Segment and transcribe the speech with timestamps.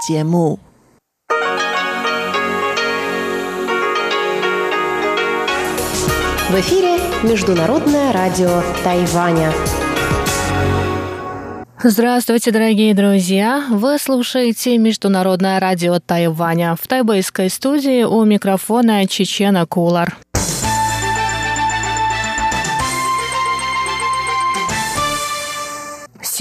[0.00, 0.58] 节目。
[6.48, 9.52] В эфире Международное радио Тайваня.
[11.82, 13.66] Здравствуйте, дорогие друзья!
[13.68, 16.74] Вы слушаете Международное радио Тайваня.
[16.80, 20.16] В тайбэйской студии у микрофона Чечена Кулар.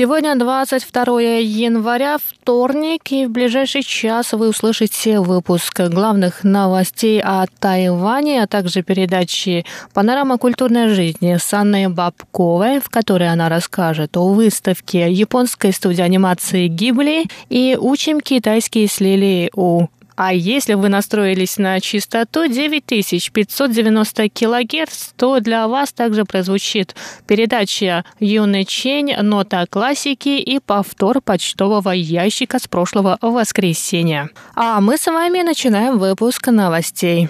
[0.02, 8.42] Сегодня 22 января, вторник, и в ближайший час вы услышите выпуск главных новостей о Тайване,
[8.42, 15.12] а также передачи «Панорама культурной жизни» с Анной Бабковой, в которой она расскажет о выставке
[15.12, 19.86] японской студии анимации «Гибли» и «Учим китайский с Лилией У».
[20.16, 26.96] А если вы настроились на частоту 9590 кГц, то для вас также прозвучит
[27.28, 34.30] передача «Юный Чень», «Нота классики» и повтор почтового ящика с прошлого воскресенья.
[34.56, 37.30] А мы с вами начинаем выпуск новостей.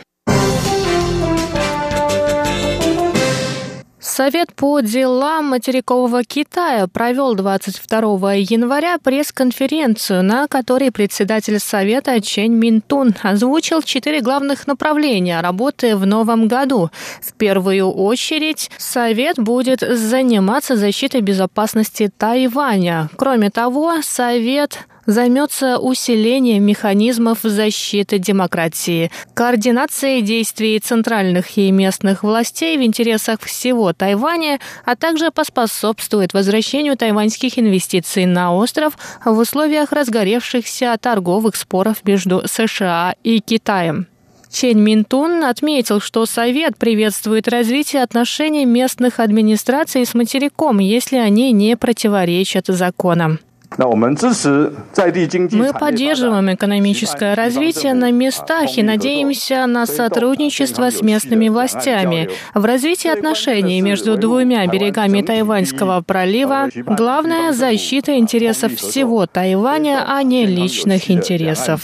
[4.11, 13.15] Совет по делам материкового Китая провел 22 января пресс-конференцию, на которой председатель Совета Чен Минтун
[13.23, 16.89] озвучил четыре главных направления работы в новом году.
[17.21, 23.09] В первую очередь, Совет будет заниматься защитой безопасности Тайваня.
[23.15, 32.81] Кроме того, Совет займется усилением механизмов защиты демократии, координацией действий центральных и местных властей в
[32.81, 41.55] интересах всего Тайваня, а также поспособствует возвращению тайваньских инвестиций на остров в условиях разгоревшихся торговых
[41.55, 44.07] споров между США и Китаем.
[44.51, 51.77] Чен Минтун отметил, что Совет приветствует развитие отношений местных администраций с материком, если они не
[51.77, 53.39] противоречат законам.
[53.78, 62.30] Мы поддерживаем экономическое развитие на местах и надеемся на сотрудничество с местными властями.
[62.54, 70.46] В развитии отношений между двумя берегами Тайваньского пролива главная защита интересов всего Тайваня, а не
[70.46, 71.82] личных интересов.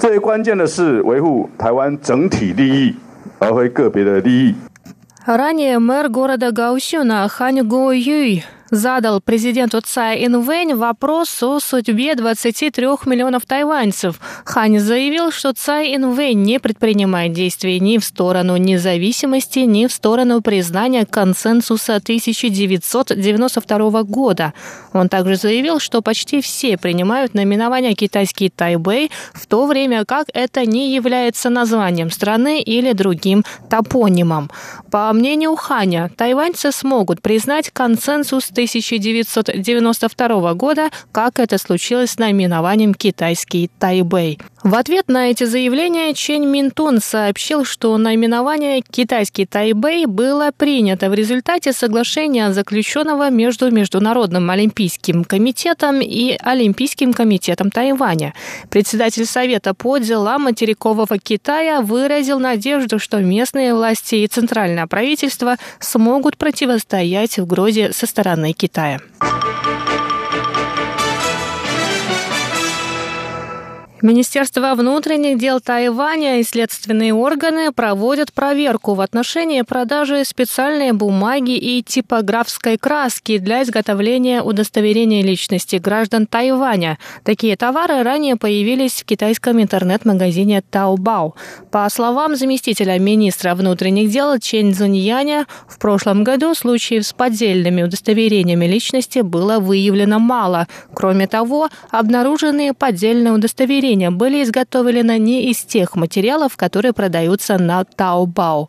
[0.00, 2.96] 最关键的是维护台湾整体利益，
[3.38, 4.54] 而非个别的利益。
[5.26, 13.45] Ранее мэр города Гаусюна Хань Го Юй задал президенту Цай Инвэнь вопрос о судьбе 23 миллионов
[13.45, 14.19] тайваньцев.
[14.43, 20.41] Хань заявил, что Цай Инвэнь не предпринимает действий ни в сторону независимости, ни в сторону
[20.41, 24.53] признания консенсуса 1992 года.
[24.93, 30.65] Он также заявил, что почти все принимают наименование «Китайский Тайбэй», в то время как это
[30.65, 34.49] не является названием страны или другим топонимом.
[34.91, 43.69] По мнению Ханя, тайваньцы смогут признать консенсус 1992 года, как это случилось с наименованием «Китайский
[43.79, 44.39] Тайбэй».
[44.65, 51.13] В ответ на эти заявления Чен Минтун сообщил, что наименование «Китайский Тайбэй» было принято в
[51.13, 58.33] результате соглашения, заключенного между Международным Олимпийским комитетом и Олимпийским комитетом Тайваня.
[58.71, 66.37] Председатель Совета по делам материкового Китая выразил надежду, что местные власти и центральное правительство смогут
[66.37, 68.99] противостоять угрозе со стороны Китая.
[74.05, 81.81] Министерство внутренних дел Тайваня и следственные органы проводят проверку в отношении продажи специальной бумаги и
[81.81, 86.99] типографской краски для изготовления удостоверения личности граждан Тайваня.
[87.23, 91.31] Такие товары ранее появились в китайском интернет-магазине Taobao.
[91.71, 98.67] По словам заместителя министра внутренних дел Чен Цзуньяня, в прошлом году случаев с поддельными удостоверениями
[98.67, 100.67] личности было выявлено мало.
[100.93, 107.83] Кроме того, обнаруженные поддельные удостоверения удостоверения были изготовлены не из тех материалов, которые продаются на
[107.97, 108.67] Taobao.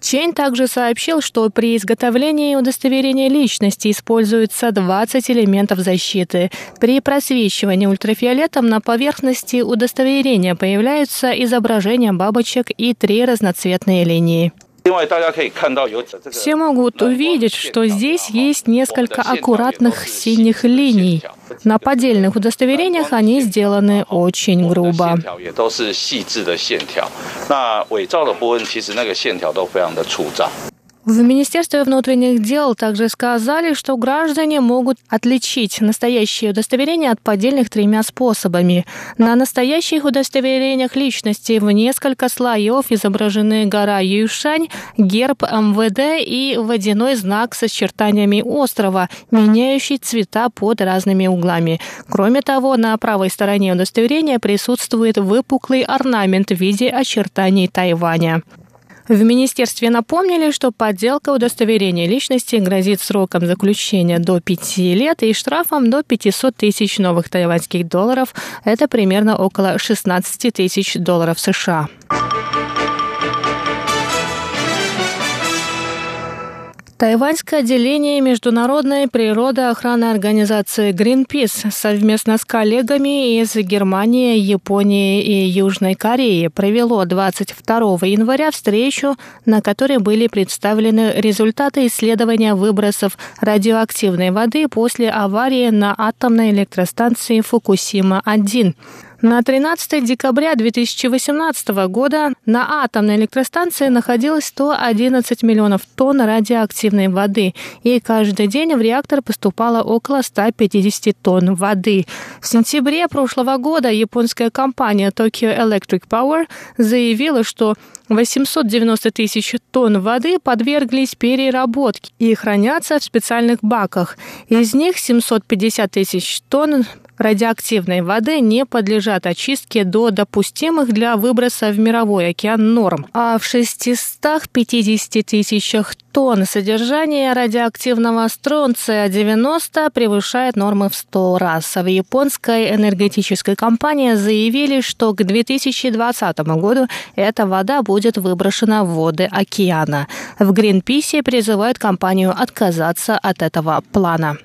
[0.00, 6.50] Чейн также сообщил, что при изготовлении удостоверения личности используется 20 элементов защиты.
[6.78, 14.52] При просвечивании ультрафиолетом на поверхности удостоверения появляются изображения бабочек и три разноцветные линии.
[16.30, 21.22] Все могут увидеть, что здесь есть несколько аккуратных синих линий.
[21.64, 25.18] На поддельных удостоверениях они сделаны очень грубо.
[31.06, 38.02] В Министерстве внутренних дел также сказали, что граждане могут отличить настоящее удостоверение от поддельных тремя
[38.02, 38.86] способами.
[39.18, 47.54] На настоящих удостоверениях личности в несколько слоев изображены гора Юшань, герб МВД и водяной знак
[47.54, 51.80] с очертаниями острова, меняющий цвета под разными углами.
[52.08, 58.42] Кроме того, на правой стороне удостоверения присутствует выпуклый орнамент в виде очертаний Тайваня.
[59.08, 65.90] В министерстве напомнили, что подделка удостоверения личности грозит сроком заключения до 5 лет и штрафом
[65.90, 68.34] до 500 тысяч новых тайваньских долларов.
[68.64, 71.88] Это примерно около 16 тысяч долларов США.
[76.96, 86.46] Тайваньское отделение Международной природоохранной организации Greenpeace совместно с коллегами из Германии, Японии и Южной Кореи
[86.46, 95.70] провело 22 января встречу, на которой были представлены результаты исследования выбросов радиоактивной воды после аварии
[95.70, 98.74] на атомной электростанции Фукусима-1.
[99.22, 108.00] На 13 декабря 2018 года на атомной электростанции находилось 111 миллионов тонн радиоактивной воды, и
[108.00, 112.06] каждый день в реактор поступало около 150 тонн воды.
[112.40, 116.46] В сентябре прошлого года японская компания Tokyo Electric Power
[116.76, 117.74] заявила, что
[118.08, 124.18] 890 тысяч тонн воды подверглись переработке и хранятся в специальных баках.
[124.48, 126.84] Из них 750 тысяч тонн
[127.18, 133.44] радиоактивной воды не подлежат очистке до допустимых для выброса в мировой океан норм, а в
[133.44, 141.74] 650 тысячах тонн содержание радиоактивного стронция-90 превышает нормы в 100 раз.
[141.74, 149.24] В японской энергетической компании заявили, что к 2020 году эта вода будет выброшена в воды
[149.24, 150.06] океана.
[150.38, 154.38] В Гринписе призывают компанию отказаться от этого плана.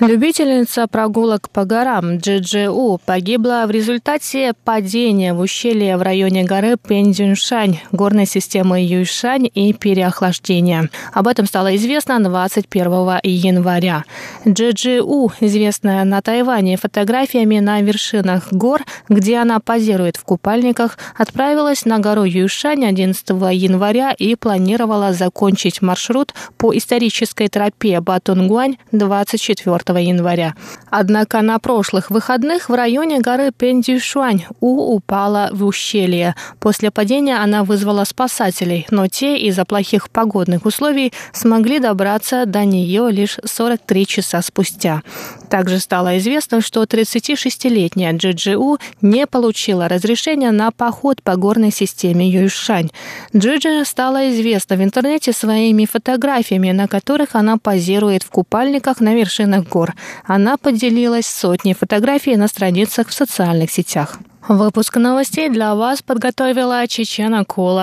[0.00, 7.80] Любительница прогулок по горам Джиджиу погибла в результате падения в ущелье в районе горы Пендюншань,
[7.92, 10.88] горной системы Юйшань и переохлаждения.
[11.12, 14.04] Об этом стало известно 21 января.
[14.48, 18.80] Джиджиу, известная на Тайване фотографиями на вершинах гор,
[19.10, 26.32] где она позирует в купальниках, отправилась на гору Юйшань 11 января и планировала закончить маршрут
[26.56, 30.54] по исторической тропе Батунгуань 24 января.
[30.90, 36.34] Однако на прошлых выходных в районе горы Пендюшуань У упала в ущелье.
[36.58, 43.10] После падения она вызвала спасателей, но те из-за плохих погодных условий смогли добраться до нее
[43.10, 45.02] лишь 43 часа спустя.
[45.48, 52.28] Также стало известно, что 36-летняя Джиджи У не получила разрешения на поход по горной системе
[52.28, 52.90] Юйшань.
[53.34, 59.68] Джиджи стала известна в интернете своими фотографиями, на которых она позирует в купальниках на вершинах
[59.68, 59.94] гор гор.
[60.26, 64.18] Она поделилась сотней фотографий на страницах в социальных сетях.
[64.48, 67.78] Выпуск новостей для вас подготовила Чечена Кола.